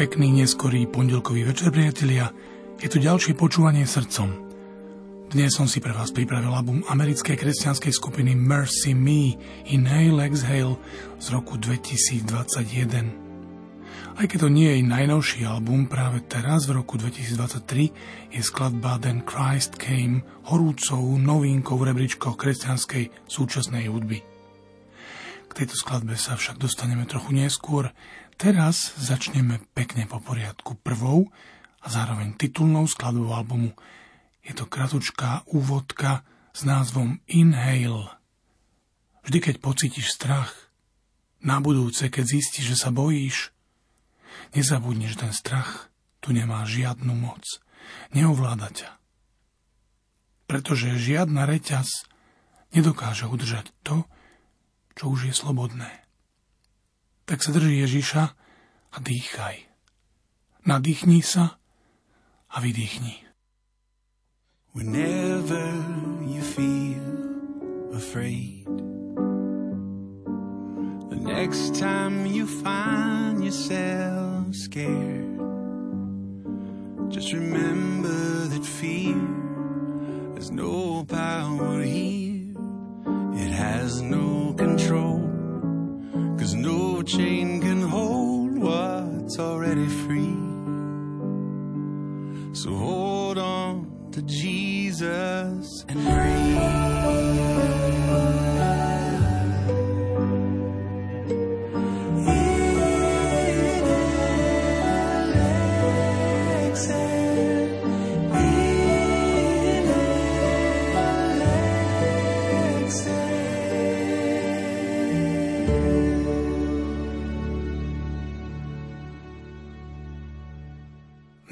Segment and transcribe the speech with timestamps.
[0.00, 2.32] Pekný neskorý pondelkový večer, priatelia.
[2.80, 4.32] Je tu ďalšie počúvanie srdcom.
[5.28, 9.36] Dnes som si pre vás pripravil album americkej kresťanskej skupiny Mercy Me
[9.68, 10.80] Inhale Exhale
[11.20, 14.16] z roku 2021.
[14.16, 19.20] Aj keď to nie je najnovší album, práve teraz v roku 2023 je skladba Then
[19.28, 24.29] Christ Came horúcou novinkou v rebríčkoch kresťanskej súčasnej hudby.
[25.60, 27.92] Tejto skladbe sa však dostaneme trochu neskôr,
[28.40, 31.28] Teraz začneme pekne po poriadku prvou
[31.84, 33.76] a zároveň titulnou skladbou albumu.
[34.40, 36.24] Je to kratučká úvodka
[36.56, 38.08] s názvom Inhale.
[39.28, 40.56] Vždy, keď pocítiš strach,
[41.44, 43.52] na budúce, keď zistíš, že sa bojíš,
[44.56, 45.92] nezabudni, že ten strach
[46.24, 47.44] tu nemá žiadnu moc.
[48.16, 48.90] Neovláda ťa.
[50.48, 52.08] Pretože žiadna reťaz
[52.72, 54.08] nedokáže udržať to,
[54.98, 56.00] čo už je slobodné
[57.30, 58.24] tak sa drži Ježiša
[58.90, 59.62] a dýchaj.
[60.66, 61.62] Nadýchni sa
[62.50, 63.22] a vydýchni.
[64.74, 65.62] Whenever
[66.26, 67.06] you feel
[67.94, 68.66] afraid
[71.10, 75.38] The next time you find yourself scared
[77.10, 79.18] Just remember that fear
[80.38, 82.54] has no power here
[83.34, 84.29] It has no
[87.00, 90.36] no chain can hold what's already free.
[92.52, 96.39] So hold on to Jesus and breathe.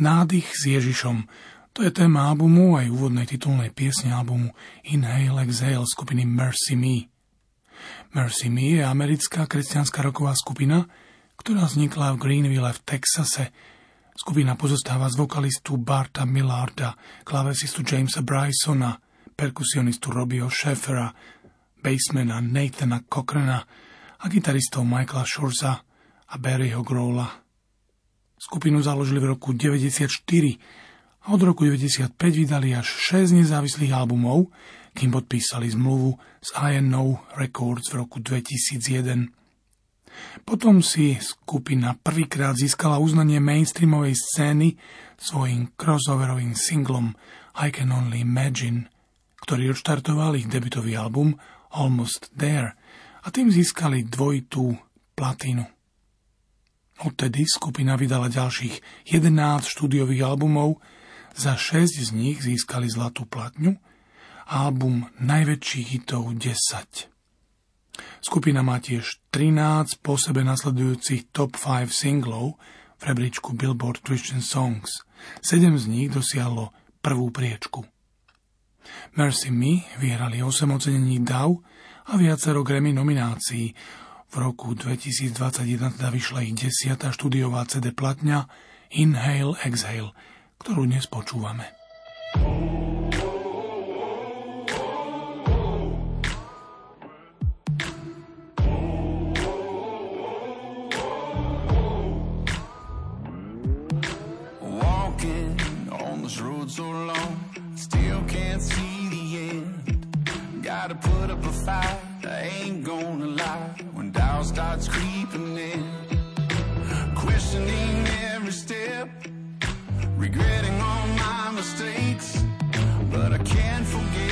[0.09, 1.29] Nádych s Ježišom.
[1.77, 4.57] To je téma albumu aj úvodnej titulnej piesne albumu
[4.89, 7.13] Inhale Exhale skupiny Mercy Me.
[8.17, 10.89] Mercy Me je americká kresťanská roková skupina,
[11.37, 13.53] ktorá vznikla v Greenville v Texase.
[14.17, 16.97] Skupina pozostáva z vokalistu Barta Millarda,
[17.29, 18.97] klavesistu Jamesa Brysona,
[19.37, 21.13] perkusionistu Robbieho Sheffera,
[21.85, 23.61] bassmana Nathana Cochrana
[24.17, 25.85] a gitaristov Michaela Shorza
[26.33, 27.47] a Barryho Growla.
[28.38, 34.49] Skupinu založili v roku 1994 a od roku 1995 vydali až 6 nezávislých albumov,
[34.94, 39.34] kým podpísali zmluvu s INO Records v roku 2001.
[40.43, 44.69] Potom si skupina prvýkrát získala uznanie mainstreamovej scény
[45.19, 47.15] svojim crossoverovým singlom
[47.59, 48.91] I Can Only Imagine,
[49.43, 51.37] ktorý odštartoval ich debutový album
[51.75, 52.75] Almost There
[53.22, 54.78] a tým získali dvojitú
[55.12, 55.78] platinu.
[56.98, 59.31] Odtedy skupina vydala ďalších 11
[59.70, 60.82] štúdiových albumov,
[61.38, 63.78] za 6 z nich získali zlatú platňu
[64.50, 66.50] a album najväčších hitov 10.
[68.19, 72.59] Skupina má tiež 13 po sebe nasledujúcich top 5 singlov
[72.98, 75.06] v rebríčku Billboard Christian Songs.
[75.39, 77.86] 7 z nich dosiahlo prvú priečku.
[79.15, 81.62] Mercy Me vyhrali 8 ocenení DAW
[82.09, 83.71] a viacero Grammy nominácií,
[84.28, 88.45] v roku 2021 teda vyšla ich desiatá štúdiová CD platňa
[88.92, 90.13] Inhale Exhale,
[90.60, 91.65] ktorú dnes počúvame.
[110.69, 111.97] Gotta put up a fight,
[112.28, 113.97] I ain't gonna lie.
[114.39, 115.85] Doubt starts creeping in.
[117.17, 119.09] Questioning every step,
[120.17, 122.45] regretting all my mistakes.
[123.11, 124.28] But I can't forget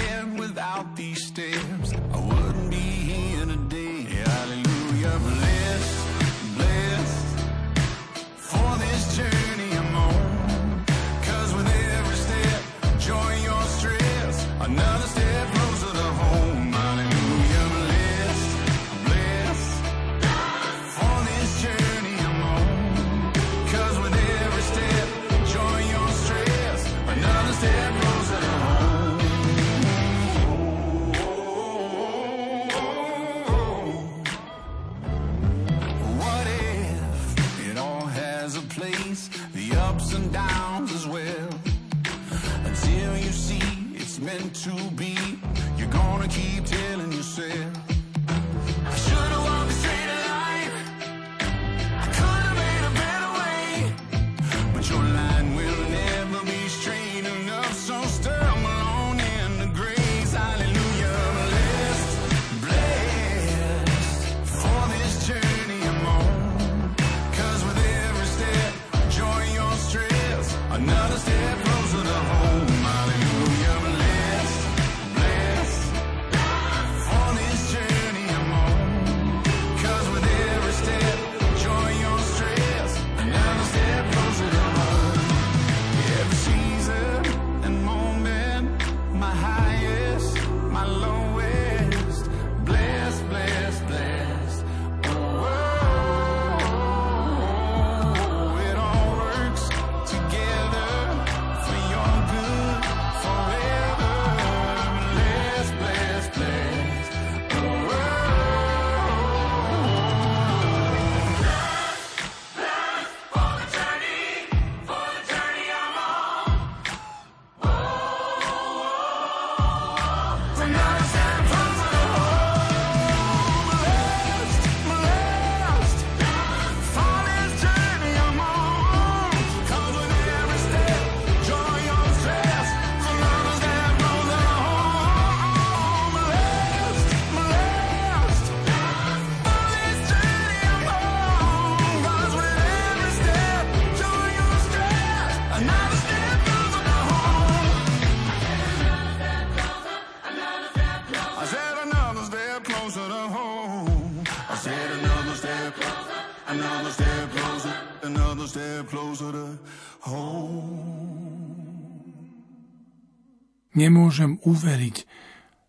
[163.76, 164.96] Nemôžem uveriť,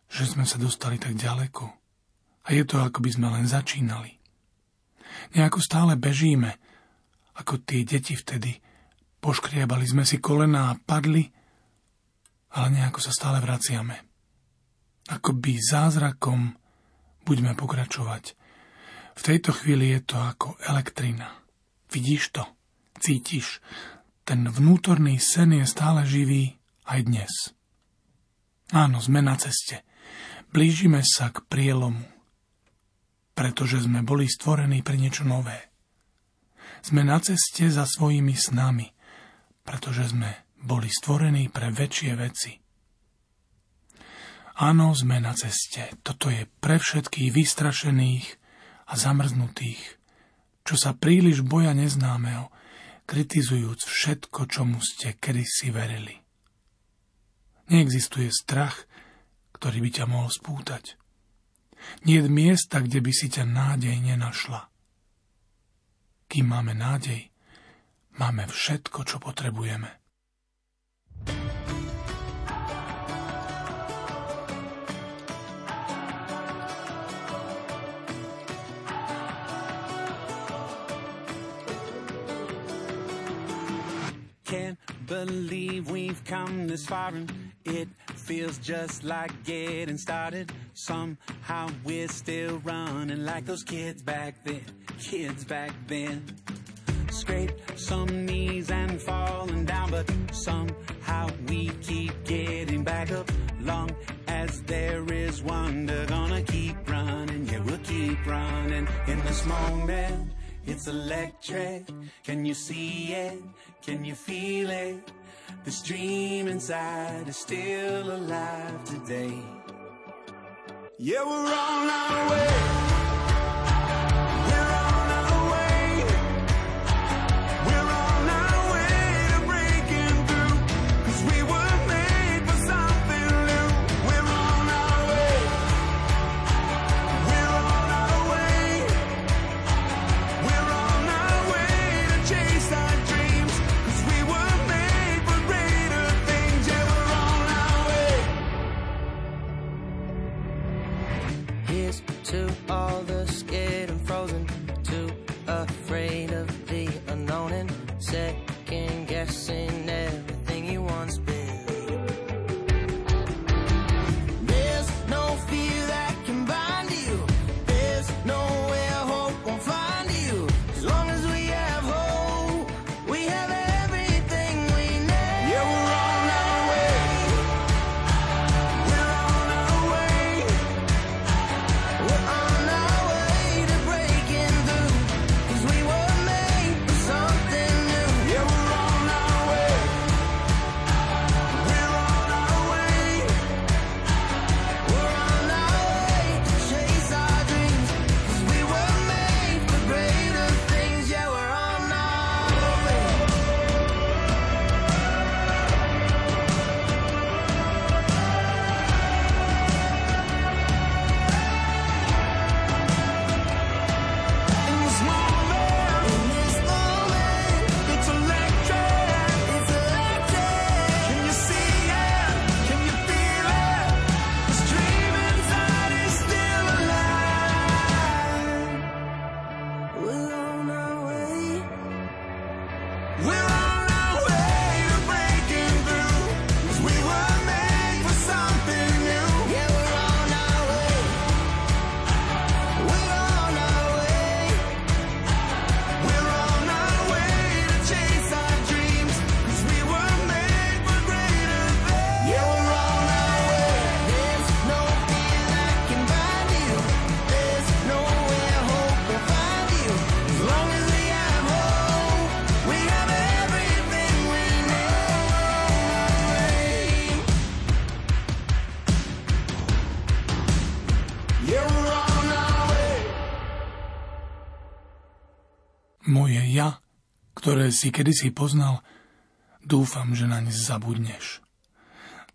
[0.07, 1.67] že sme sa dostali tak ďaleko.
[2.47, 4.15] A je to, ako by sme len začínali.
[5.35, 6.55] Nejako stále bežíme,
[7.35, 8.55] ako tie deti vtedy.
[9.19, 11.27] Poškriabali sme si kolena a padli,
[12.55, 13.99] ale nejako sa stále vraciame.
[15.11, 16.55] Ako by zázrakom
[17.27, 18.23] buďme pokračovať.
[19.17, 21.43] V tejto chvíli je to ako elektrina.
[21.91, 22.43] Vidíš to?
[23.03, 23.59] Cítiš?
[24.23, 26.55] Ten vnútorný sen je stále živý
[26.87, 27.56] aj dnes.
[28.75, 29.87] Áno, sme na ceste.
[30.51, 32.03] Blížime sa k prielomu,
[33.31, 35.71] pretože sme boli stvorení pre niečo nové.
[36.83, 38.91] Sme na ceste za svojimi snami,
[39.63, 42.51] pretože sme boli stvorení pre väčšie veci.
[44.57, 45.87] Áno, sme na ceste.
[46.03, 48.25] Toto je pre všetkých vystrašených
[48.89, 49.79] a zamrznutých,
[50.67, 52.51] čo sa príliš boja neznámeho,
[53.07, 56.26] kritizujúc všetko, čomu ste kedysi verili.
[57.67, 58.87] Neexistuje strach,
[59.51, 60.95] ktorý by ťa mohol spútať.
[62.07, 64.71] Nie je miesta, kde by si ťa nádej nenašla.
[66.27, 67.31] Kým máme nádej,
[68.19, 69.99] máme všetko, čo potrebujeme.
[84.47, 87.27] Can't believe we've come this far and
[87.67, 90.51] it feels just like getting started.
[90.73, 94.61] Somehow we're still running like those kids back then,
[94.99, 96.23] kids back then.
[97.11, 103.29] Scrape some knees and falling down, but somehow we keep getting back up.
[103.61, 103.89] Long
[104.27, 110.31] as there is wonder, gonna keep running, yeah, we'll keep running in this moment.
[110.67, 111.85] It's electric.
[112.25, 113.41] Can you see it?
[113.81, 114.99] Can you feel it?
[115.63, 119.39] This dream inside is still alive today.
[120.99, 122.96] Yeah, we're on our way.
[277.57, 278.85] Ktoré si kedysi poznal,
[279.65, 281.41] dúfam, že naň zabudneš.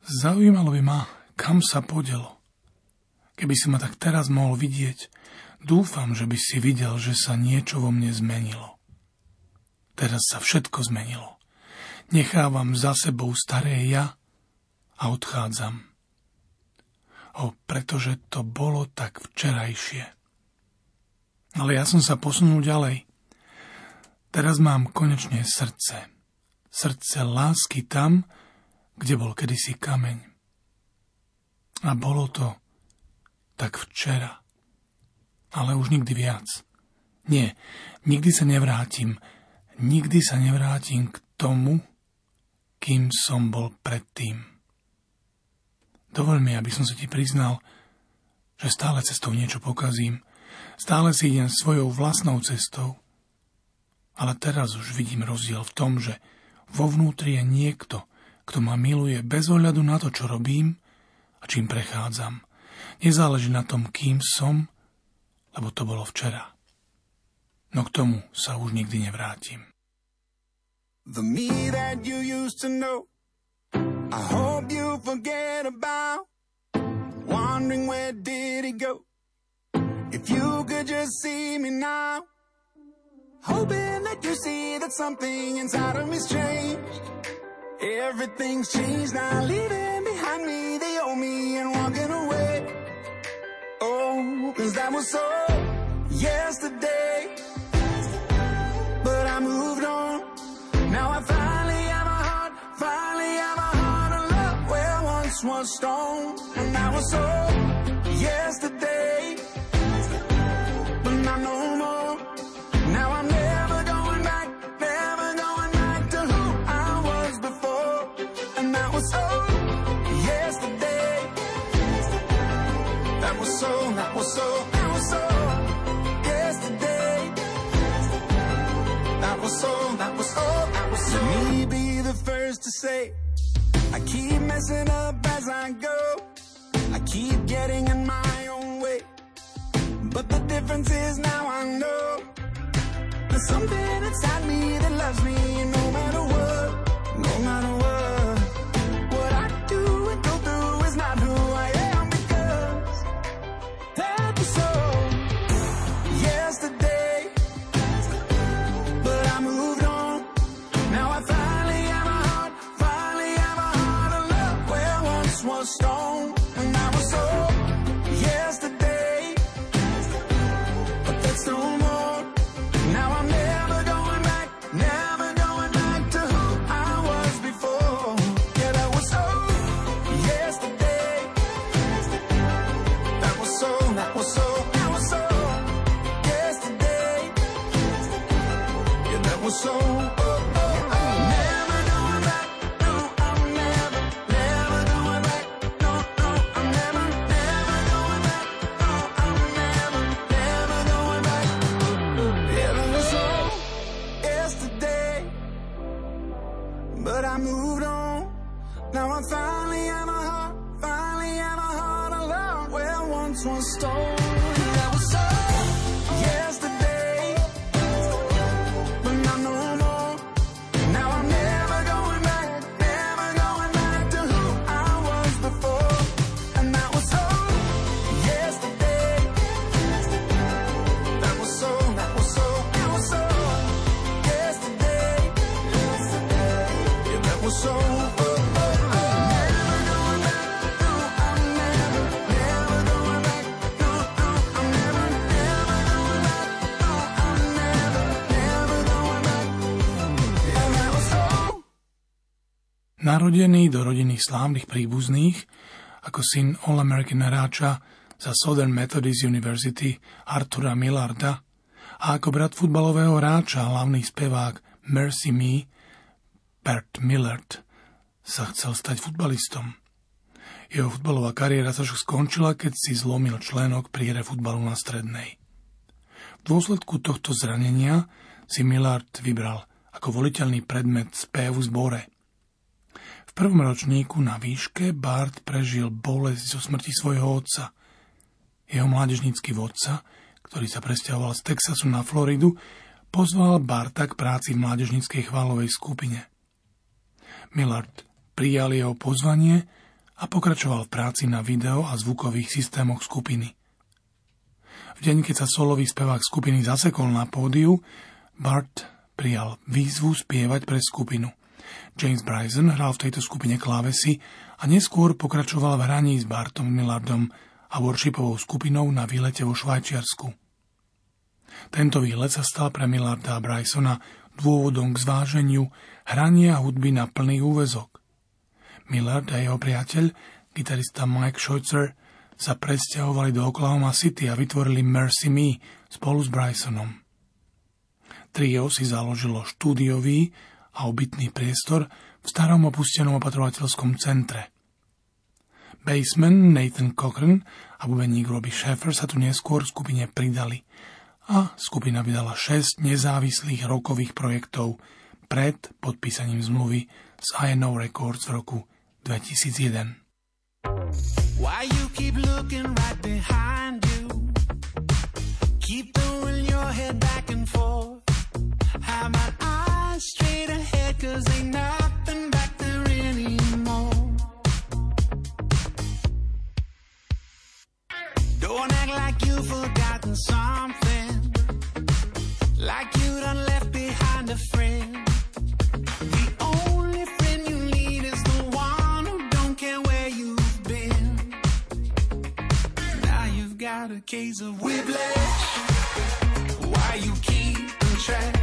[0.03, 1.07] Zaujímalo by ma,
[1.39, 2.43] kam sa podelo.
[3.39, 5.07] Keby si ma tak teraz mohol vidieť,
[5.63, 8.83] dúfam, že by si videl, že sa niečo vo mne zmenilo.
[9.95, 11.39] Teraz sa všetko zmenilo.
[12.11, 14.19] Nechávam za sebou staré ja
[14.99, 15.87] a odchádzam.
[17.39, 20.03] O, pretože to bolo tak včerajšie.
[21.63, 23.07] Ale ja som sa posunul ďalej.
[24.33, 26.09] Teraz mám konečne srdce.
[26.73, 28.25] Srdce lásky tam,
[28.97, 30.25] kde bol kedysi kameň.
[31.85, 32.57] A bolo to
[33.61, 34.41] tak včera.
[35.53, 36.49] Ale už nikdy viac.
[37.29, 37.53] Nie,
[38.09, 39.21] nikdy sa nevrátim.
[39.77, 41.85] Nikdy sa nevrátim k tomu,
[42.81, 44.41] kým som bol predtým.
[46.09, 47.61] Dovoľ mi, aby som sa ti priznal,
[48.57, 50.25] že stále cestou niečo pokazím,
[50.81, 53.02] stále si idem svojou vlastnou cestou,
[54.17, 56.21] ale teraz už vidím rozdiel v tom, že
[56.73, 58.05] vo vnútri je niekto,
[58.49, 60.77] kto ma miluje bez ohľadu na to, čo robím
[61.41, 62.45] a čím prechádzam.
[63.03, 64.69] Nezáleží na tom, kým som,
[65.57, 66.53] lebo to bolo včera.
[67.73, 69.65] No k tomu sa už nikdy nevrátim.
[71.03, 73.11] The me that you used to know
[74.13, 76.31] I hope you forget about
[77.27, 79.03] Wondering where did he go
[80.15, 82.23] If you could just see me now
[83.43, 87.01] Hoping that you see that something inside of me's changed.
[87.81, 92.67] Everything's changed now Leaving behind me the old me and walking away.
[93.81, 95.25] Oh, cause that was so
[96.11, 97.35] yesterday.
[99.03, 100.21] But I moved on.
[100.93, 105.75] Now I finally have a heart, finally have a heart of love where once was
[105.75, 107.25] stone, and I was so
[108.21, 109.37] yesterday,
[132.53, 133.13] the to say
[133.93, 135.99] I keep messing up as I go.
[136.93, 139.01] I keep getting in my own way.
[140.15, 142.23] But the difference is now I know.
[143.31, 145.82] There's something inside me that loves me
[253.03, 255.35] Narodený do rodiny slávnych príbuzných,
[256.07, 257.83] ako syn All-American hráča
[258.15, 259.99] za Southern Methodist University
[260.31, 261.43] Artura Millarda
[261.99, 265.67] a ako brat futbalového hráča hlavný spevák Mercy Me,
[266.63, 267.67] Bert Millard,
[268.23, 269.75] sa chcel stať futbalistom.
[270.71, 275.43] Jeho futbalová kariéra sa však skončila, keď si zlomil členok pri hre futbalu na strednej.
[276.39, 278.07] V dôsledku tohto zranenia
[278.47, 282.12] si Millard vybral ako voliteľný predmet spev v zbore.
[283.33, 287.73] V prvom ročníku na výške Bart prežil bolesť zo smrti svojho otca.
[288.69, 290.05] Jeho mládežnícky vodca,
[290.45, 292.61] ktorý sa presťahoval z Texasu na Floridu,
[293.09, 296.29] pozval Barta k práci v mládežnickej chválovej skupine.
[297.57, 298.05] Millard
[298.37, 299.65] prijal jeho pozvanie
[300.21, 303.49] a pokračoval v práci na video a zvukových systémoch skupiny.
[305.01, 307.81] V deň, keď sa solový spevák skupiny zasekol na pódiu,
[308.37, 308.85] Bart
[309.17, 311.33] prijal výzvu spievať pre skupinu.
[311.97, 314.19] James Bryson hral v tejto skupine klávesy
[314.61, 317.29] a neskôr pokračoval v hraní s Bartom Millardom
[317.73, 320.29] a worshipovou skupinou na výlete vo Švajčiarsku.
[321.69, 324.01] Tento výlet sa stal pre Millarda a Brysona
[324.41, 325.69] dôvodom k zváženiu
[326.09, 328.01] hrania hudby na plný úvezok.
[328.89, 330.13] Millard a jeho priateľ,
[330.53, 331.97] gitarista Mike Schweitzer,
[332.37, 336.91] sa presťahovali do Oklahoma City a vytvorili Mercy Me spolu s Brysonom.
[338.33, 340.33] Trio si založilo štúdiový
[340.79, 341.89] a obytný priestor
[342.23, 344.53] v starom opustenom opatrovateľskom centre.
[345.83, 347.43] Baseman Nathan Cochran
[347.83, 350.63] a bubeník Robbie Sheffer sa tu neskôr skupine pridali
[351.27, 354.79] a skupina vydala 6 nezávislých rokových projektov
[355.27, 356.87] pred podpísaním zmluvy
[357.19, 358.59] s INO Records v roku
[359.03, 359.99] 2001.
[361.43, 364.07] Why you keep looking right behind you?
[365.59, 366.32] Keep throwing
[379.43, 381.35] forgotten something.
[382.59, 384.97] like you done left behind a friend.
[385.99, 391.35] The only friend you need is the one who don't care where you've been.
[393.03, 395.43] Now you've got a case of whiplash.
[396.73, 397.69] Why you keep
[398.05, 398.42] track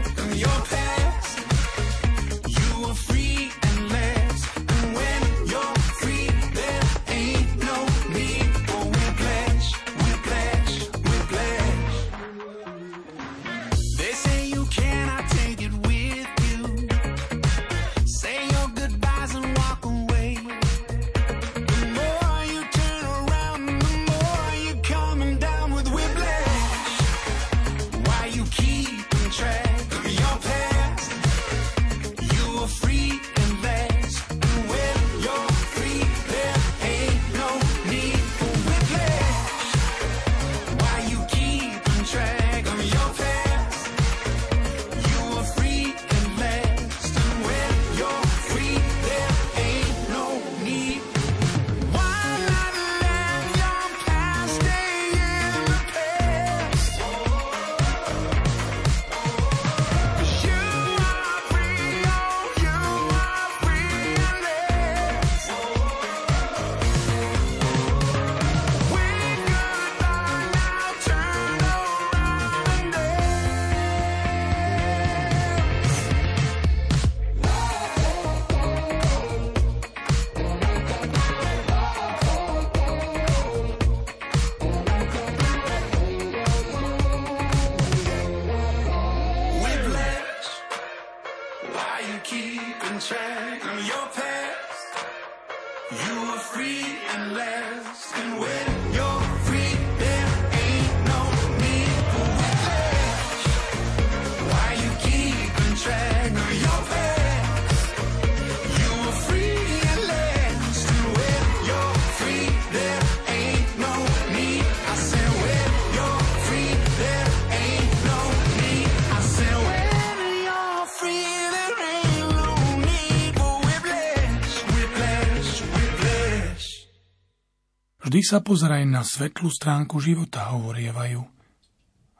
[128.19, 131.23] Vždy sa pozeraj na svetlú stránku života, hovorievajú.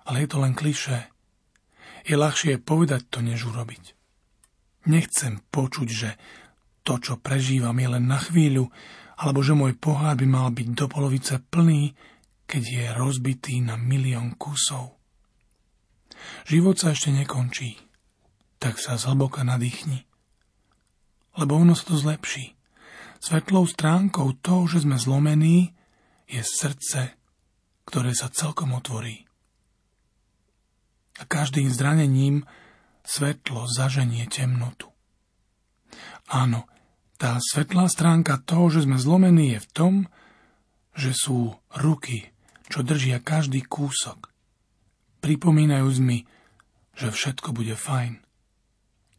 [0.08, 1.12] Ale je to len klišé.
[2.08, 4.00] Je ľahšie povedať to, než urobiť.
[4.88, 6.16] Nechcem počuť, že
[6.88, 8.72] to, čo prežívam, je len na chvíľu,
[9.20, 11.92] alebo že môj pohár by mal byť do polovice plný,
[12.48, 14.96] keď je rozbitý na milión kusov.
[16.48, 17.76] Život sa ešte nekončí,
[18.56, 20.08] tak sa zhlboka nadýchni.
[21.36, 22.56] Lebo ono sa to zlepší.
[23.20, 25.76] Svetlou stránkou toho, že sme zlomení,
[26.30, 27.18] je srdce,
[27.90, 29.26] ktoré sa celkom otvorí.
[31.20, 32.46] A každým zranením
[33.04, 34.94] svetlo zaženie temnotu.
[36.30, 36.70] Áno,
[37.18, 39.94] tá svetlá stránka toho, že sme zlomení, je v tom,
[40.96, 42.32] že sú ruky,
[42.70, 44.30] čo držia každý kúsok.
[45.20, 46.24] Pripomínajú mi,
[46.96, 48.24] že všetko bude fajn.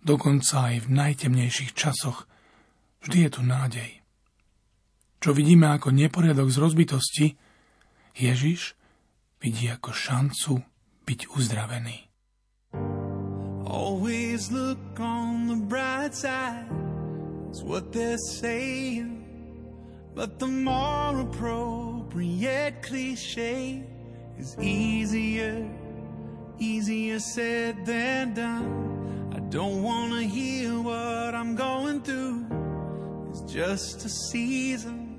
[0.01, 2.25] Dokonca aj v najtemnejších časoch
[3.05, 4.00] vždy je tu nádej.
[5.21, 7.27] Čo vidíme ako neporiadok z rozbitosti,
[8.17, 8.73] Ježiš
[9.37, 10.65] vidí ako šancu
[11.05, 12.09] byť uzdravený.
[13.69, 16.65] Always look on the bright side,
[17.53, 19.21] it's what they're saying.
[20.17, 23.85] But the more appropriate cliche
[24.41, 25.69] is easier,
[26.59, 28.73] easier said than done.
[29.37, 32.49] I don't wanna hear what I'm going through.
[33.31, 35.10] It's just a season,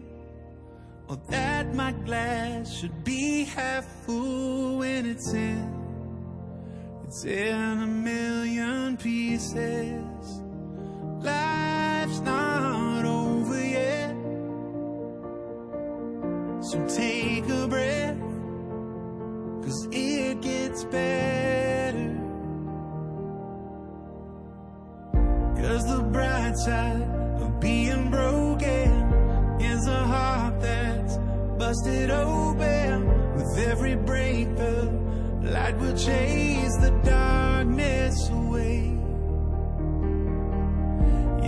[1.12, 5.70] or that my glass should be half full when it's in.
[7.06, 10.42] It's in a million pieces.
[11.20, 14.16] Life's not over yet.
[16.62, 18.22] So take a breath,
[19.66, 22.18] cause it gets better.
[25.58, 27.02] Cause the bright side
[27.42, 28.41] of being broken
[31.72, 34.46] busted open with every break.
[34.58, 34.92] The
[35.42, 38.98] light will chase the darkness away.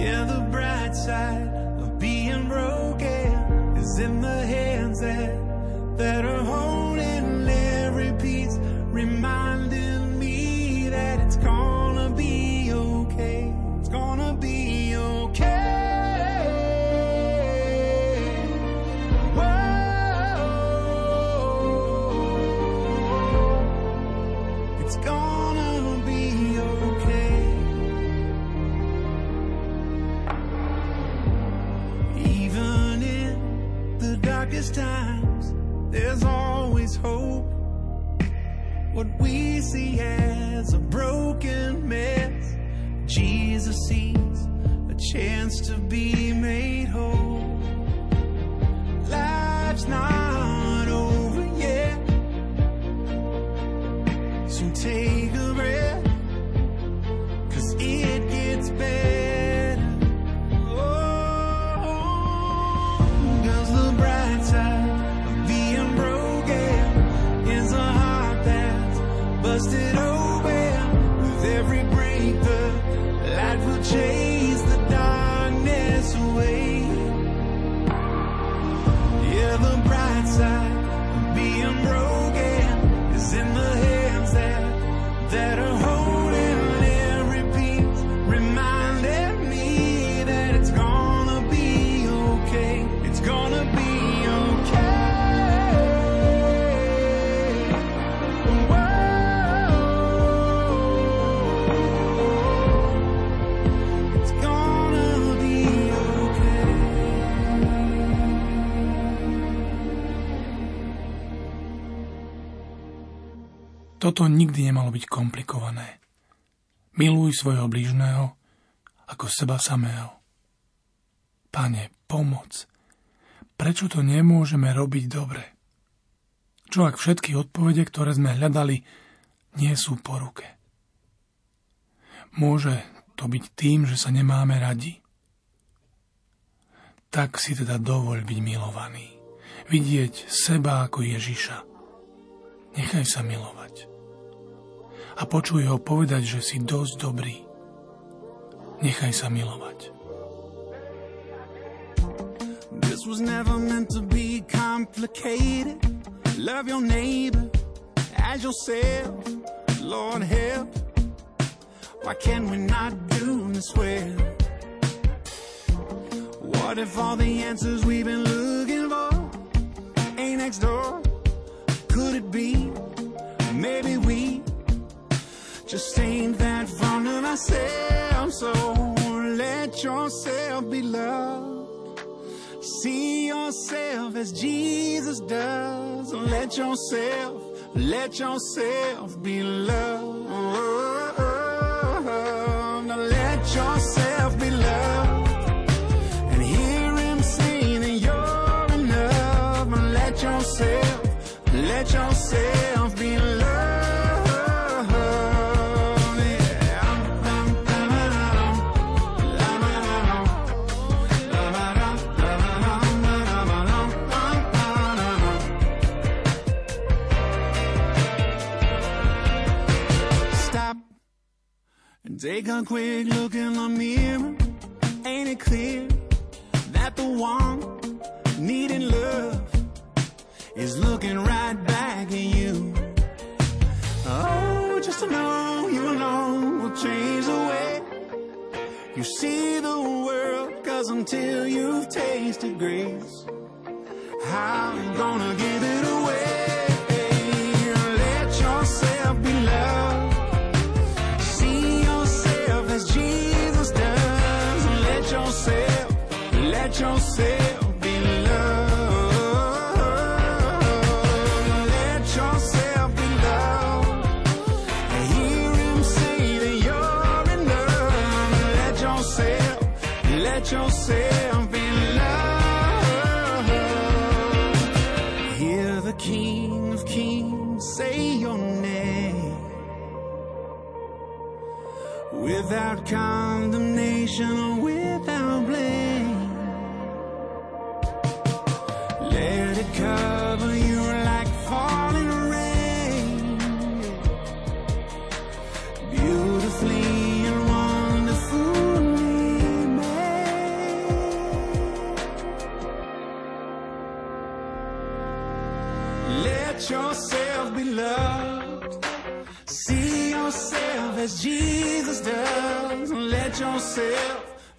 [0.01, 1.49] Yeah, the bright side
[1.81, 8.57] of being broken is in the hands that, that are holding every piece,
[9.01, 9.62] reminding
[34.71, 35.53] times,
[35.91, 37.45] there's always hope.
[38.93, 42.55] What we see as a broken mess,
[43.05, 44.47] Jesus sees
[44.89, 47.59] a chance to be made whole.
[49.09, 50.22] Life's not
[114.03, 116.03] Toto nikdy nemalo byť komplikované.
[116.99, 118.35] Miluj svojho blížneho
[119.07, 120.19] ako seba samého.
[121.47, 122.67] Pane, pomoc.
[123.55, 125.43] Prečo to nemôžeme robiť dobre?
[126.67, 128.83] Čo ak všetky odpovede, ktoré sme hľadali,
[129.63, 130.51] nie sú po ruke?
[132.35, 132.83] Môže
[133.15, 134.99] to byť tým, že sa nemáme radi?
[137.07, 139.15] Tak si teda dovoľ byť milovaný.
[139.71, 141.57] Vidieť seba ako Ježiša.
[142.75, 143.62] Nechaj sa milovať.
[145.23, 147.47] A počuj ho povedať, že si dosť dobrý.
[148.83, 149.87] Nechaj sa milovať.
[152.83, 155.79] This was never meant to be complicated.
[156.35, 157.47] Love your neighbor
[158.19, 159.15] as yourself.
[159.79, 160.67] Lord help.
[162.03, 164.19] Why can we not do this well?
[166.43, 169.07] What if all the answers we've been looking for
[170.19, 170.99] ain't next door?
[171.87, 172.67] Could it be?
[173.55, 174.32] Maybe we
[175.65, 178.33] just ain't that fond of myself.
[178.33, 178.51] So
[179.37, 181.99] let yourself be loved.
[182.61, 186.13] See yourself as Jesus does.
[186.13, 190.82] Let yourself, let yourself be loved.
[222.23, 224.33] Take a quick look in the mirror.
[225.03, 225.85] Ain't it clear
[226.71, 227.59] that the one
[228.39, 229.41] needing love
[230.55, 232.73] is looking right back at you?
[234.05, 237.81] Oh, just to know you alone will change the way
[238.95, 240.63] you see the world.
[240.63, 243.25] Cause until you've tasted grace,
[244.27, 246.52] how you gonna give it away?
[270.43, 273.45] get yourself in love.
[275.37, 279.35] Hear the King of Kings say your name
[282.11, 284.42] without condemnation.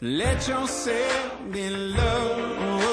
[0.07, 2.84] Let yourself be loved.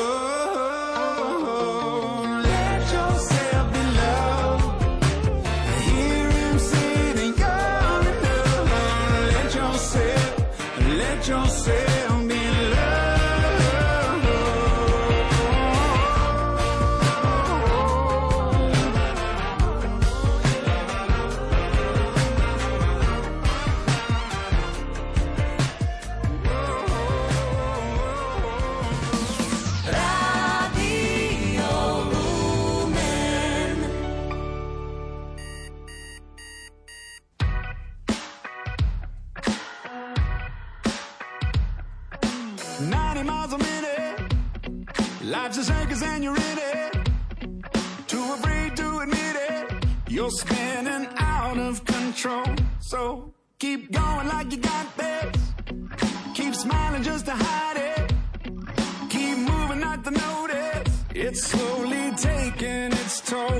[61.23, 63.59] It's slowly taking its toll.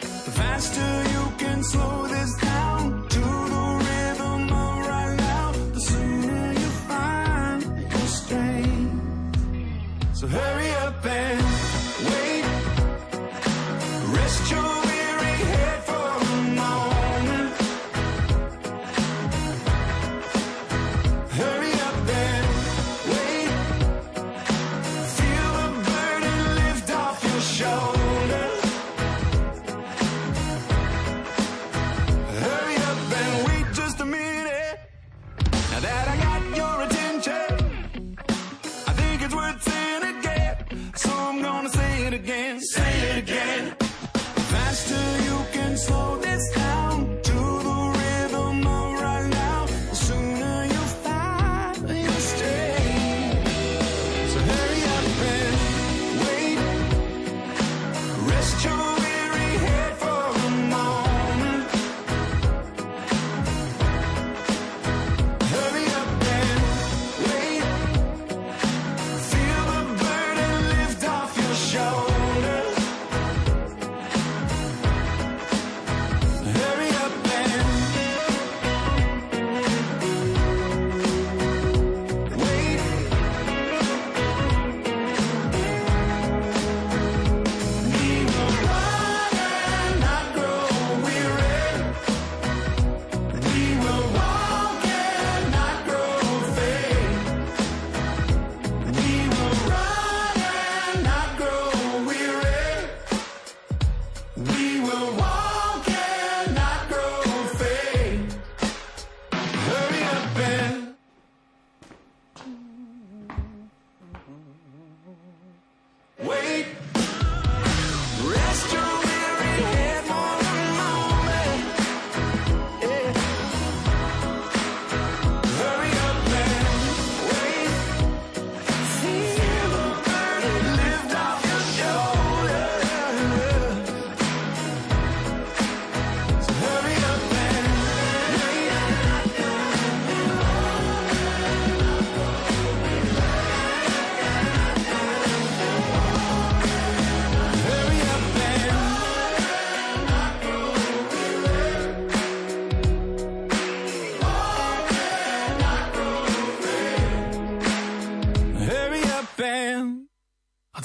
[0.00, 2.47] The faster you can slow this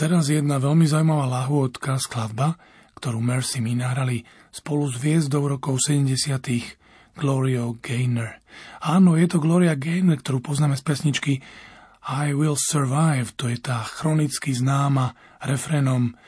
[0.04, 2.60] teraz jedna veľmi zaujímavá lahôdka skladba,
[3.00, 6.44] ktorú Mercy My nahrali spolu s hviezdou rokov 70
[7.16, 8.36] Gloria Gaynor.
[8.84, 11.34] Áno, je to Gloria Gaynor, ktorú poznáme z pesničky
[12.04, 16.20] I Will Survive, to je tá chronicky známa refrénom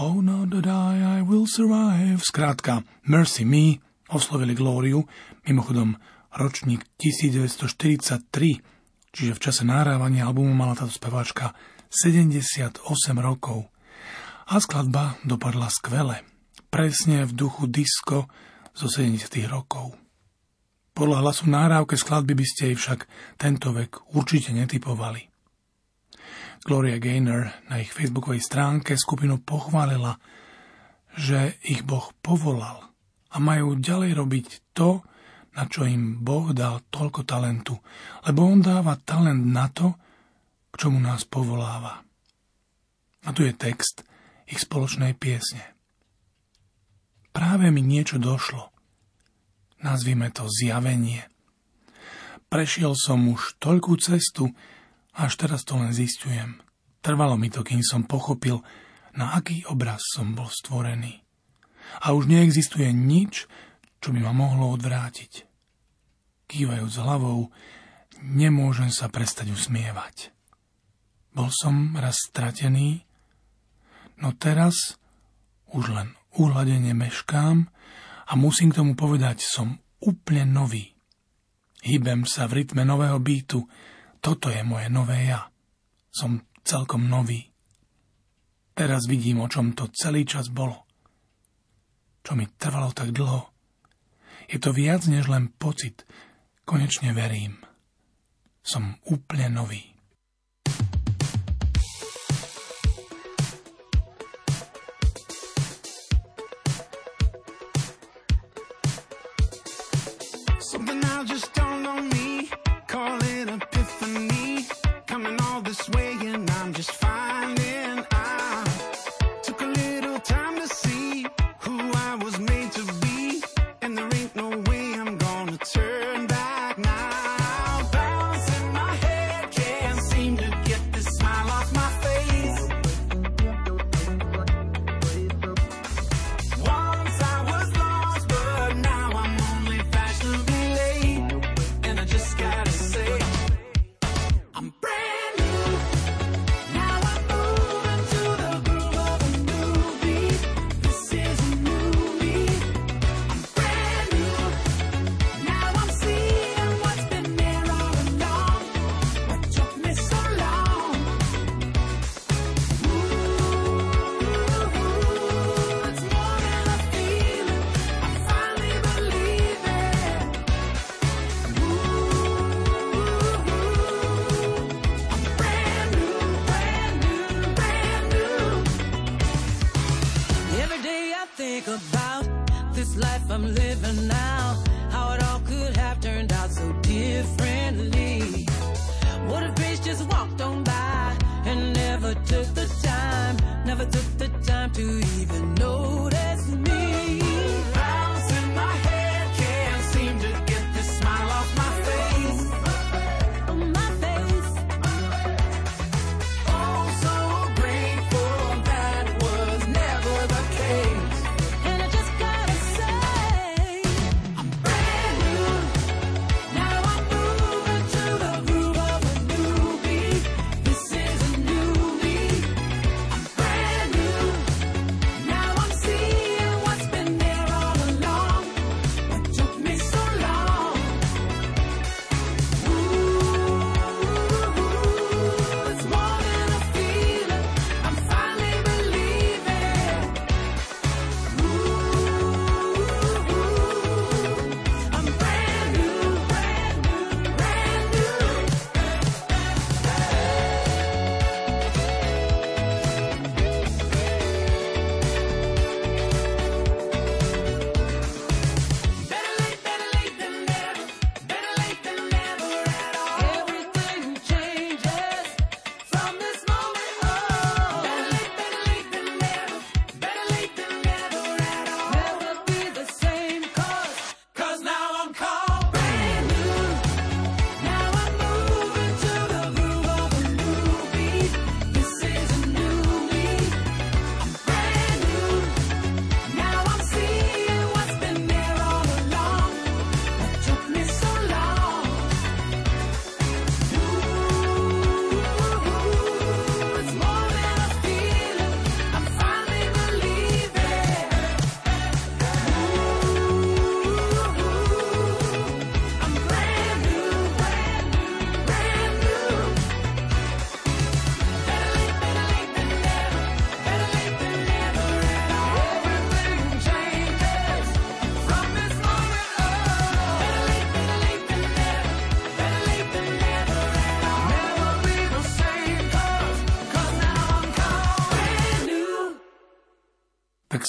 [0.00, 2.24] Oh no, that I, I will survive.
[2.24, 3.76] Skrátka, Mercy Me
[4.08, 5.04] oslovili Glóriu,
[5.44, 6.00] mimochodom
[6.32, 11.52] ročník 1943, čiže v čase nahrávania albumu mala táto speváčka
[11.88, 12.84] 78
[13.16, 13.68] rokov.
[14.48, 16.24] A skladba dopadla skvele,
[16.68, 18.28] presne v duchu disco
[18.72, 19.96] zo 70 rokov.
[20.92, 23.00] Podľa hlasu náhrávke skladby by ste jej však
[23.38, 25.30] tento vek určite netypovali.
[26.66, 30.18] Gloria Gaynor na ich facebookovej stránke skupinu pochválila,
[31.14, 32.82] že ich Boh povolal
[33.30, 35.06] a majú ďalej robiť to,
[35.54, 37.78] na čo im Boh dal toľko talentu,
[38.26, 39.94] lebo On dáva talent na to,
[40.78, 42.06] čomu nás povoláva.
[43.26, 44.06] A tu je text
[44.46, 45.74] ich spoločnej piesne.
[47.34, 48.70] Práve mi niečo došlo–
[49.82, 51.26] nazvime to zjavenie.
[52.48, 54.50] Prešiel som už toľkú cestu,
[55.12, 56.62] až teraz to len zistujem.
[57.04, 58.64] Trvalo mi to, kým som pochopil,
[59.14, 61.22] na aký obraz som bol stvorený.
[62.04, 63.48] A už neexistuje nič,
[63.98, 65.44] čo by ma mohlo odvrátiť.
[66.48, 67.52] Kývajúc hlavou,
[68.24, 70.32] nemôžem sa prestať usmievať.
[71.32, 73.04] Bol som raz stratený,
[74.18, 74.98] no teraz
[75.70, 77.68] už len uhladene meškám
[78.28, 80.94] a musím k tomu povedať, som úplne nový.
[81.82, 83.62] Hýbem sa v rytme nového býtu.
[84.18, 85.46] Toto je moje nové ja.
[86.10, 87.48] Som celkom nový.
[88.74, 90.86] Teraz vidím, o čom to celý čas bolo.
[92.22, 93.50] Čo mi trvalo tak dlho.
[94.50, 96.02] Je to viac než len pocit.
[96.66, 97.58] Konečne verím.
[98.60, 99.97] Som úplne nový.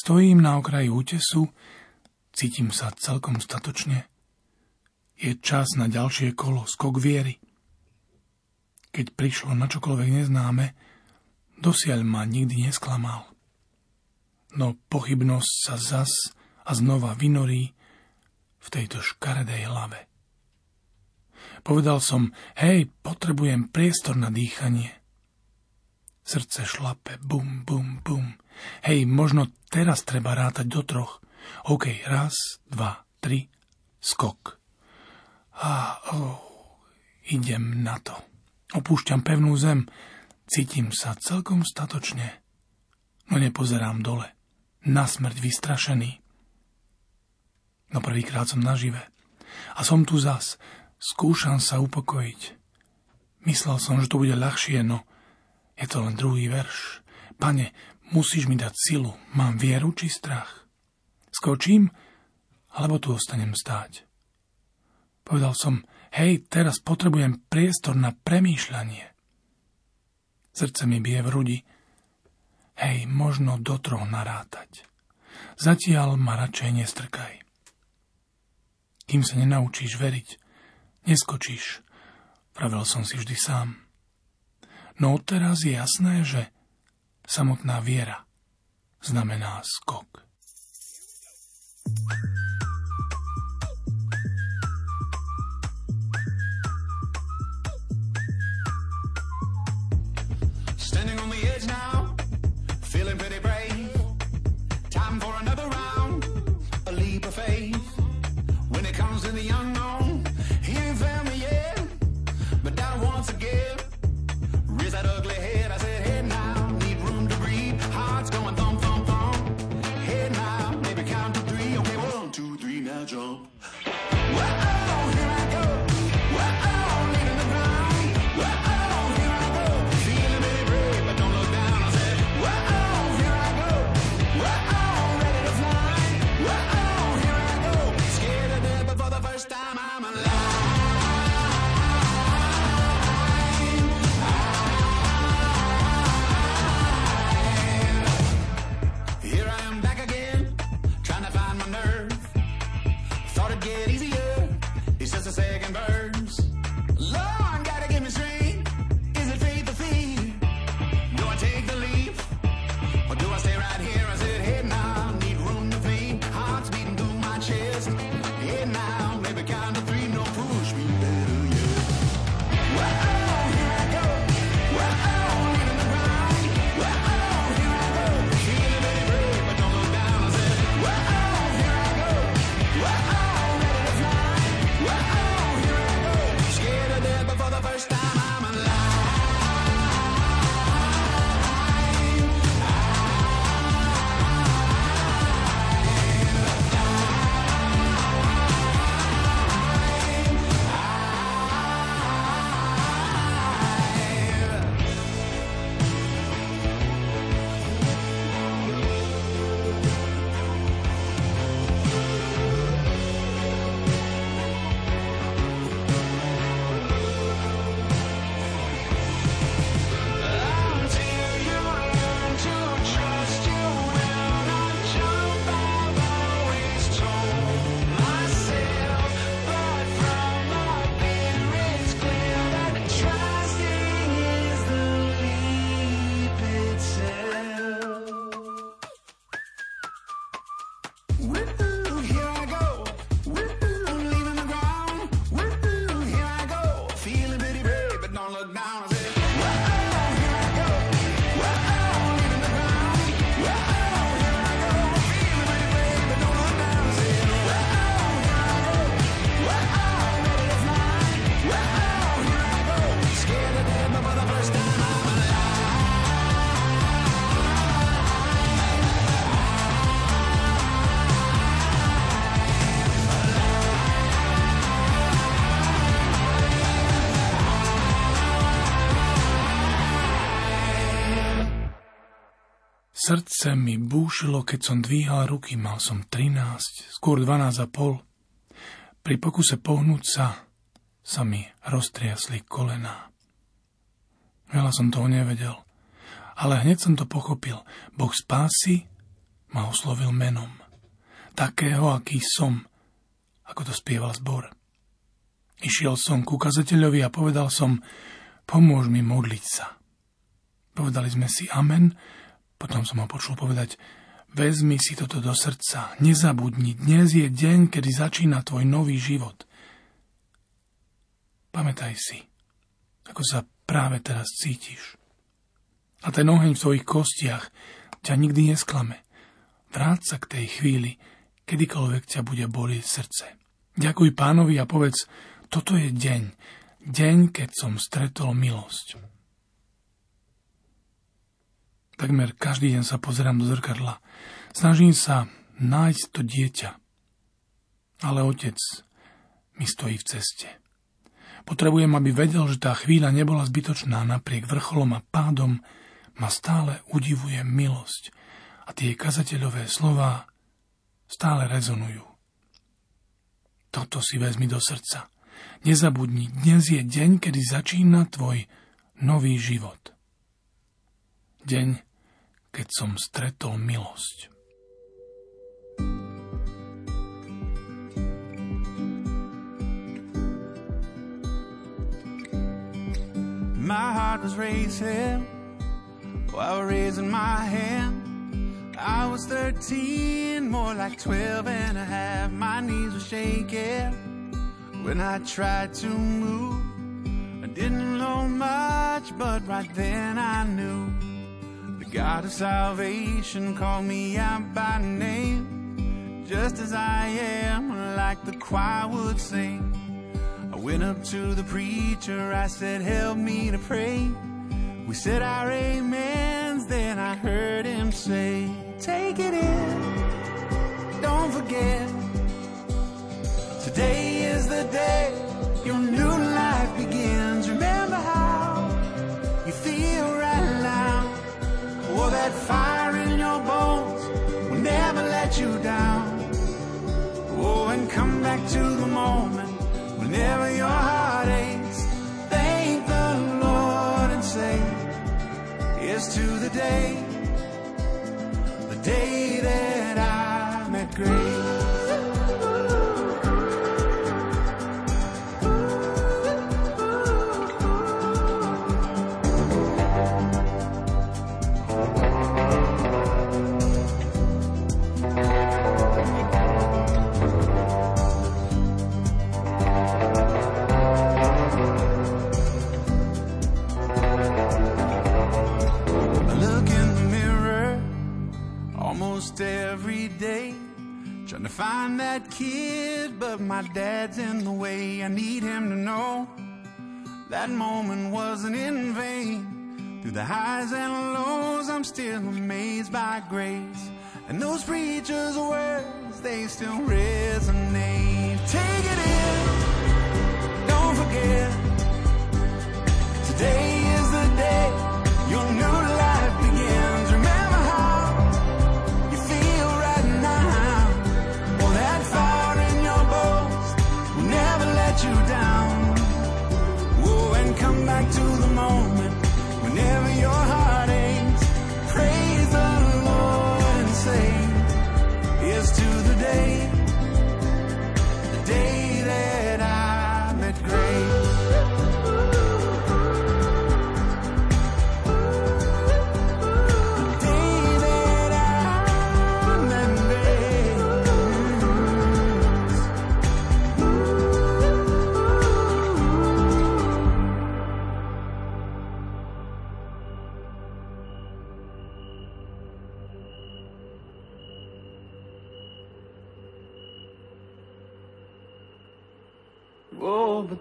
[0.09, 1.53] Stojím na okraji útesu,
[2.33, 4.09] cítim sa celkom statočne.
[5.13, 7.37] Je čas na ďalšie kolo, skok viery.
[8.89, 10.73] Keď prišlo na čokoľvek neznáme,
[11.61, 13.29] dosiaľ ma nikdy nesklamal.
[14.57, 16.33] No pochybnosť sa zas
[16.65, 17.69] a znova vynorí
[18.57, 20.09] v tejto škaredej hlave.
[21.61, 24.89] Povedal som, hej, potrebujem priestor na dýchanie.
[26.25, 28.41] Srdce šlape, bum, bum, bum.
[28.85, 31.23] Hej, možno teraz treba rátať do troch.
[31.67, 33.49] OK, raz, dva, tri,
[33.99, 34.59] skok.
[35.59, 36.39] A, oh,
[37.27, 38.15] idem na to.
[38.75, 39.89] Opúšťam pevnú zem,
[40.45, 42.39] cítim sa celkom statočne,
[43.33, 44.29] no nepozerám dole.
[44.87, 46.11] Na smrť vystrašený.
[47.91, 49.01] No prvýkrát som nažive.
[49.75, 50.55] A som tu zas,
[50.99, 52.59] Skúšam sa upokojiť.
[53.47, 55.07] Myslel som, že to bude ľahšie, no
[55.79, 56.99] je to len druhý verš.
[57.39, 57.71] Pane,
[58.11, 59.13] musíš mi dať silu.
[59.33, 60.65] Mám vieru či strach?
[61.29, 61.89] Skočím,
[62.73, 64.05] alebo tu ostanem stáť?
[65.23, 69.05] Povedal som, hej, teraz potrebujem priestor na premýšľanie.
[70.53, 71.57] Srdce mi bije v rudi.
[72.79, 74.83] Hej, možno do troch narátať.
[75.59, 77.33] Zatiaľ ma radšej nestrkaj.
[79.05, 80.29] Kým sa nenaučíš veriť,
[81.09, 81.81] Neskočíš,
[82.53, 83.81] pravil som si vždy sám.
[84.99, 86.53] No teraz je jasné, že
[87.29, 88.25] samotná viera
[89.03, 90.25] znamená skok.
[100.77, 102.15] Standing on the edge now,
[102.81, 103.93] feeling pretty brave.
[104.89, 106.25] Time for another round,
[106.87, 107.77] a leap of faith.
[108.69, 109.78] When it comes to the unknown.
[155.61, 156.48] And Burns.
[283.09, 287.97] Srdce mi búšilo, keď som dvíhal ruky, mal som 13, skôr 12 a pol.
[289.01, 290.45] Pri pokuse pohnúť sa,
[291.01, 293.09] sa mi roztriasli kolená.
[294.53, 295.57] Veľa som toho nevedel,
[296.37, 297.65] ale hneď som to pochopil.
[297.97, 298.85] Boh spásy
[299.57, 300.61] ma oslovil menom.
[301.33, 302.61] Takého, aký som,
[303.49, 304.53] ako to spieval zbor.
[305.65, 307.81] Išiel som ku kazateľovi a povedal som,
[308.45, 309.81] pomôž mi modliť sa.
[310.77, 311.97] Povedali sme si amen,
[312.59, 313.79] potom som ho počul povedať,
[314.35, 319.47] vezmi si toto do srdca, nezabudni, dnes je deň, kedy začína tvoj nový život.
[321.55, 322.19] Pamätaj si,
[323.07, 324.99] ako sa práve teraz cítiš.
[326.03, 327.47] A ten oheň v tvojich kostiach
[328.03, 329.07] ťa nikdy nesklame.
[329.71, 330.91] Vráť sa k tej chvíli,
[331.47, 333.25] kedykoľvek ťa bude bolieť srdce.
[333.79, 335.07] Ďakuj pánovi a povedz,
[335.47, 336.21] toto je deň,
[336.83, 339.18] deň, keď som stretol milosť.
[341.99, 343.99] Takmer každý deň sa pozerám do zrkadla.
[344.55, 345.27] Snažím sa
[345.59, 346.71] nájsť to dieťa.
[348.07, 348.55] Ale otec
[349.59, 350.47] mi stojí v ceste.
[351.43, 355.59] Potrebujem, aby vedel, že tá chvíľa nebola zbytočná napriek vrcholom a pádom,
[356.15, 358.15] ma stále udivuje milosť
[358.63, 360.23] a tie kazateľové slová
[361.03, 362.07] stále rezonujú.
[363.75, 365.11] Toto si vezmi do srdca.
[365.67, 368.47] Nezabudni, dnes je deň, kedy začína tvoj
[369.03, 369.91] nový život.
[371.43, 371.88] Deň,
[372.51, 374.29] keď som stretol milosť.
[383.69, 385.27] My heart was racing
[386.31, 388.01] while raising my hand.
[388.79, 392.31] I was 13, more like 12 and a half.
[392.31, 393.93] My knees were shaking
[394.81, 396.63] when I tried to move.
[397.43, 401.18] I didn't know much, but right then I knew
[401.91, 406.23] God of salvation called me out by name.
[406.27, 409.73] Just as I am, like the choir would sing.
[410.53, 414.07] I went up to the preacher, I said, Help me to pray.
[414.85, 421.89] We said our amens, then I heard him say, Take it in, don't forget.
[423.63, 425.11] Today is the day
[425.65, 427.18] your new life begins.
[432.29, 434.01] That fire in your bones
[434.49, 436.31] will never let you down.
[437.41, 439.49] Oh, and come back to the moment
[439.99, 441.79] whenever your heart aches.
[442.29, 443.09] Thank the
[443.45, 444.57] Lord and say,
[445.79, 447.03] Here's to the day,
[448.69, 451.58] the day that I met Grace.
[479.41, 480.53] Every day,
[481.25, 485.01] trying to find that kid, but my dad's in the way.
[485.01, 486.27] I need him to know
[487.29, 489.99] that moment wasn't in vain.
[490.01, 493.89] Through the highs and lows, I'm still amazed by grace.
[494.27, 498.39] And those preachers' words, they still resonate.
[498.51, 501.51] Take it in, don't forget.
[503.27, 503.78] Today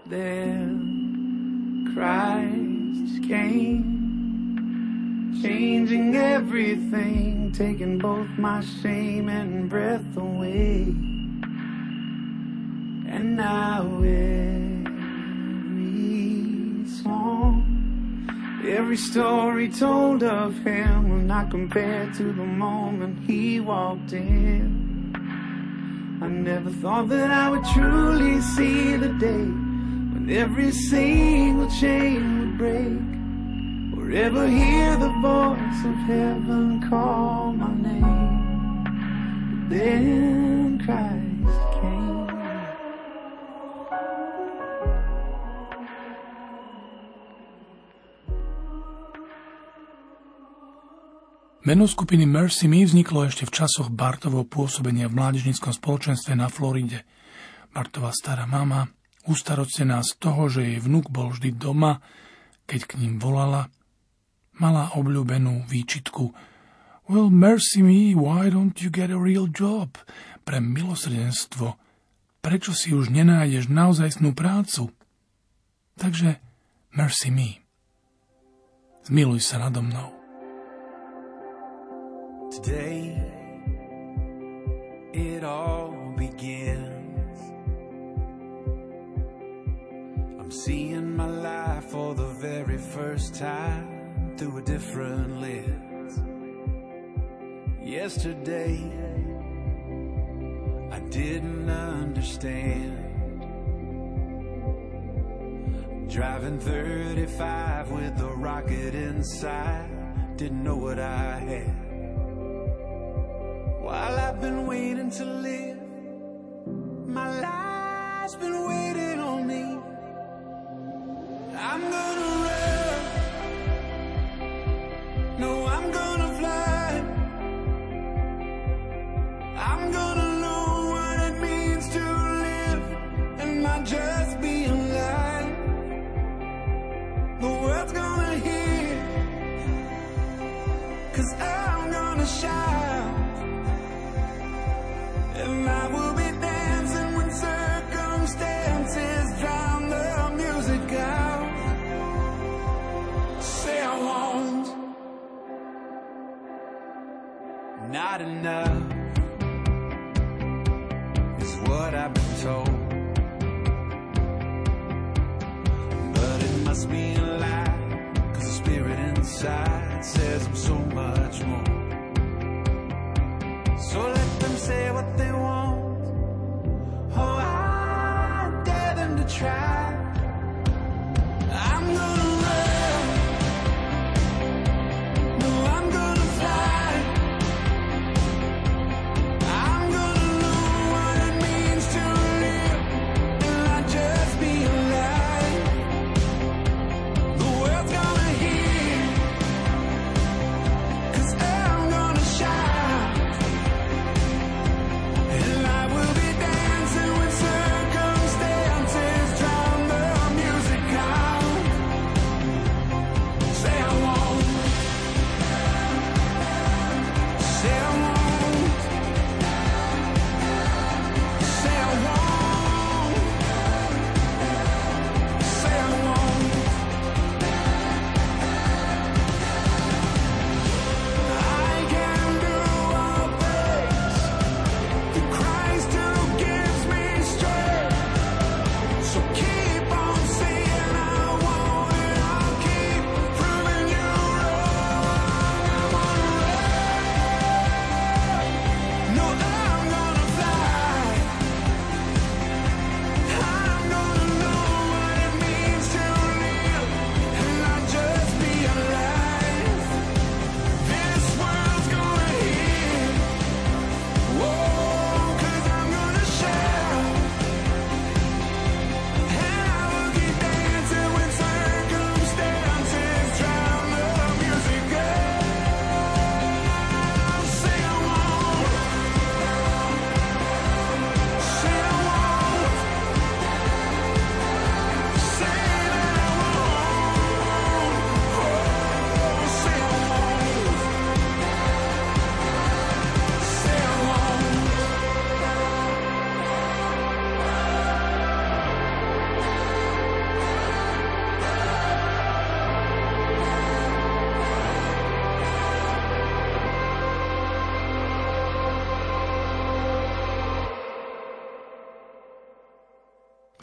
[0.07, 3.83] then Christ came,
[5.41, 10.93] changing everything, taking both my shame and breath away.
[13.11, 14.45] And now every
[17.01, 17.63] song,
[18.67, 24.79] every story told of him will not compare to the moment he walked in.
[26.21, 29.68] I never thought that I would truly see the day
[30.27, 32.99] every single chain would break,
[33.95, 39.69] or ever hear the voice of heaven call my name.
[39.69, 42.09] Then Christ came.
[51.61, 57.05] Meno skupiny Mercy Me vzniklo ešte v časoch Bartovho pôsobenia v mládežníckom spoločenstve na Floride.
[57.69, 58.89] Bartová stará mama,
[59.27, 61.99] ustarocená z toho, že jej vnúk bol vždy doma,
[62.69, 63.67] keď k ním volala,
[64.55, 66.31] mala obľúbenú výčitku
[67.09, 69.97] Well, mercy me, why don't you get a real job?
[70.45, 71.73] Pre milosrdenstvo.
[72.37, 74.93] Prečo si už nenájdeš naozajstnú prácu?
[75.97, 76.37] Takže
[76.93, 77.65] mercy me.
[79.09, 80.13] Zmiluj sa nado mnou.
[82.53, 83.17] Today
[85.17, 86.88] it all begins.
[90.49, 96.19] I'm seeing my life for the very first time through a different lens.
[97.83, 98.81] Yesterday,
[100.91, 102.97] I didn't understand.
[106.09, 111.91] Driving 35 with a rocket inside, didn't know what I had.
[113.83, 115.77] While I've been waiting to live,
[117.05, 119.78] my life's been waiting on me.
[121.61, 122.19] I'm gonna
[125.37, 126.08] no, I'm gonna
[157.91, 158.83] Not enough
[161.41, 162.89] is what I've been told.
[166.13, 171.65] But it must be a lie, cause the spirit inside says I'm so much more.
[173.79, 175.28] So let them say what they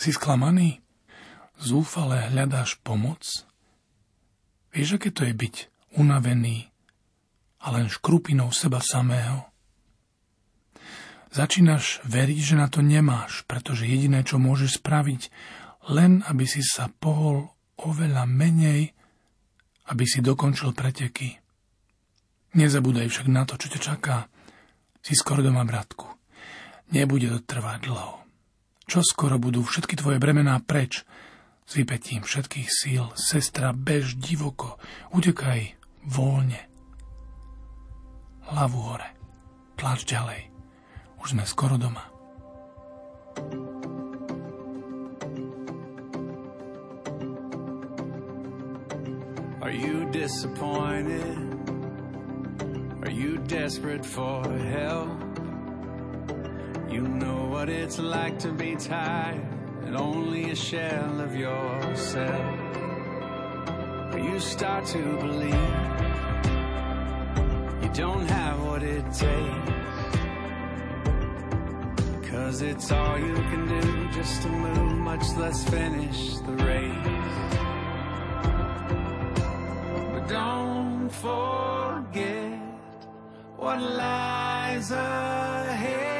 [0.07, 0.79] Si sklamaný?
[1.59, 3.27] Zúfale hľadáš pomoc?
[4.71, 5.55] Vieš, aké to je byť
[5.99, 6.71] unavený
[7.67, 9.51] a len škrupinou seba samého?
[11.35, 15.23] Začínaš veriť, že na to nemáš, pretože jediné, čo môžeš spraviť,
[15.91, 17.51] len aby si sa pohol
[17.83, 18.95] oveľa menej,
[19.91, 21.35] aby si dokončil preteky.
[22.55, 24.31] Nezabúdaj však na to, čo ťa čaká.
[25.03, 26.07] Si skoro doma, bratku.
[26.95, 28.26] Nebude to trvať dlho.
[28.87, 31.03] Čo skoro budú všetky tvoje bremená preč.
[31.67, 34.79] S vypetím všetkých síl, sestra, bež divoko,
[35.11, 35.75] utekaj
[36.07, 36.63] voľne.
[38.47, 39.11] Hlavu hore,
[39.75, 40.55] tlač ďalej.
[41.19, 42.07] Už sme skoro doma.
[49.67, 51.35] Are you disappointed?
[53.03, 55.26] Are you desperate for help?
[56.89, 59.41] You know what it's like to be tired
[59.85, 62.61] and only a shell of yourself.
[64.15, 65.53] You start to believe
[67.83, 69.77] you don't have what it takes.
[72.31, 77.47] Cause it's all you can do just to move, much less finish the race.
[80.13, 82.61] But don't forget
[83.57, 86.16] what lies ahead.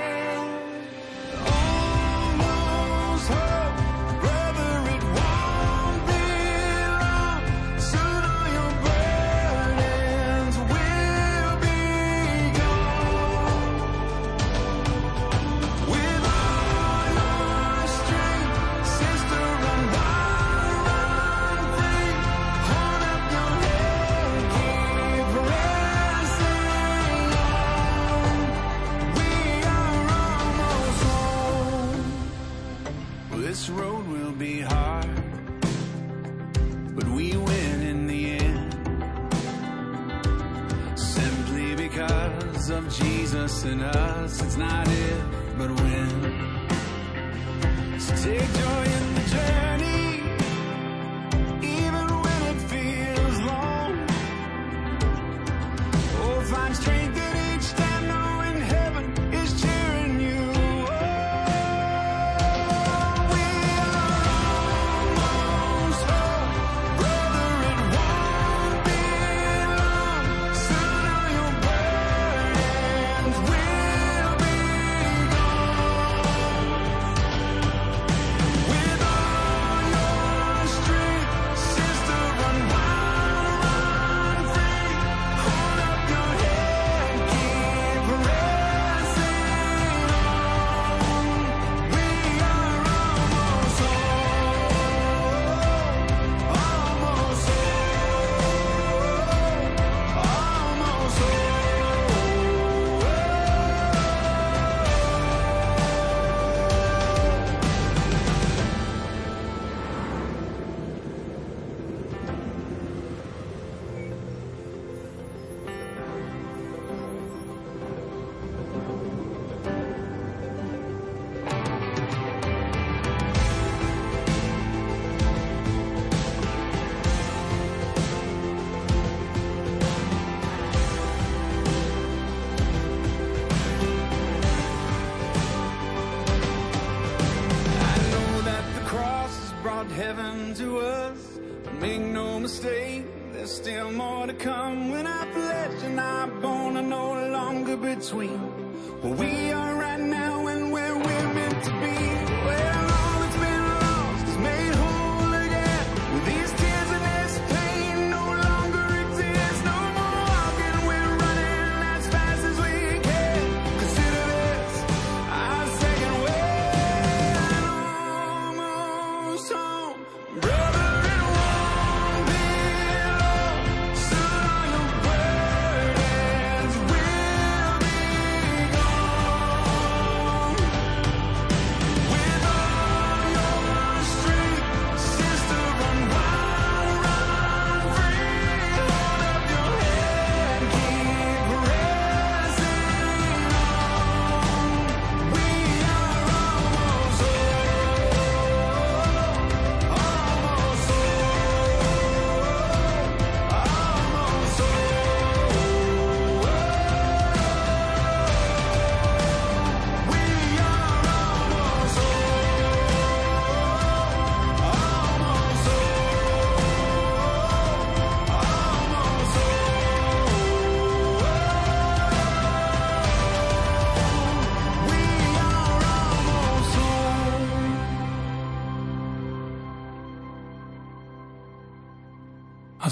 [43.47, 44.43] us and us.
[44.43, 45.25] It's not if,
[45.57, 46.11] but when.
[48.01, 48.86] So take joy.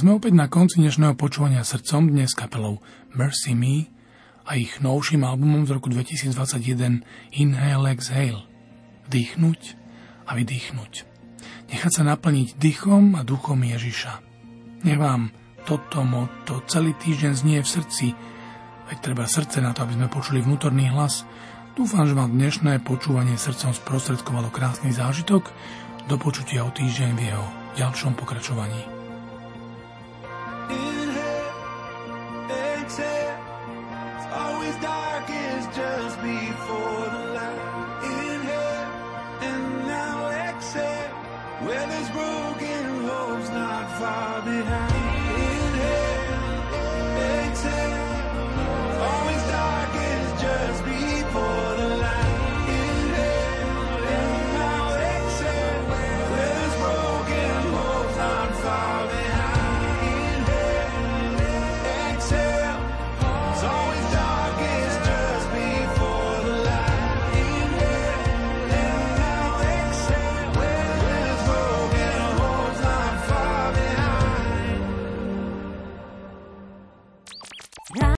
[0.05, 2.77] Sme opäť na konci dnešného počúvania srdcom dnes kapelou
[3.17, 3.89] Mercy Me
[4.45, 7.01] a ich novším albumom z roku 2021
[7.41, 8.45] Inhale Exhale.
[9.09, 9.61] Vdýchnuť
[10.29, 10.93] a vydýchnuť.
[11.73, 14.13] Nechať sa naplniť dýchom a duchom Ježiša.
[14.85, 15.33] Nech vám
[15.65, 18.13] toto moto celý týždeň znie v srdci,
[18.93, 21.25] veď treba srdce na to, aby sme počuli vnútorný hlas.
[21.81, 25.49] Dúfam, že vám dnešné počúvanie srdcom sprostredkovalo krásny zážitok.
[26.13, 27.47] Do počutia o týždeň v jeho
[27.81, 28.94] ďalšom pokračovaní.
[30.71, 31.53] Inhale,
[32.51, 33.39] exhale.
[34.17, 37.04] It's always darkest just before.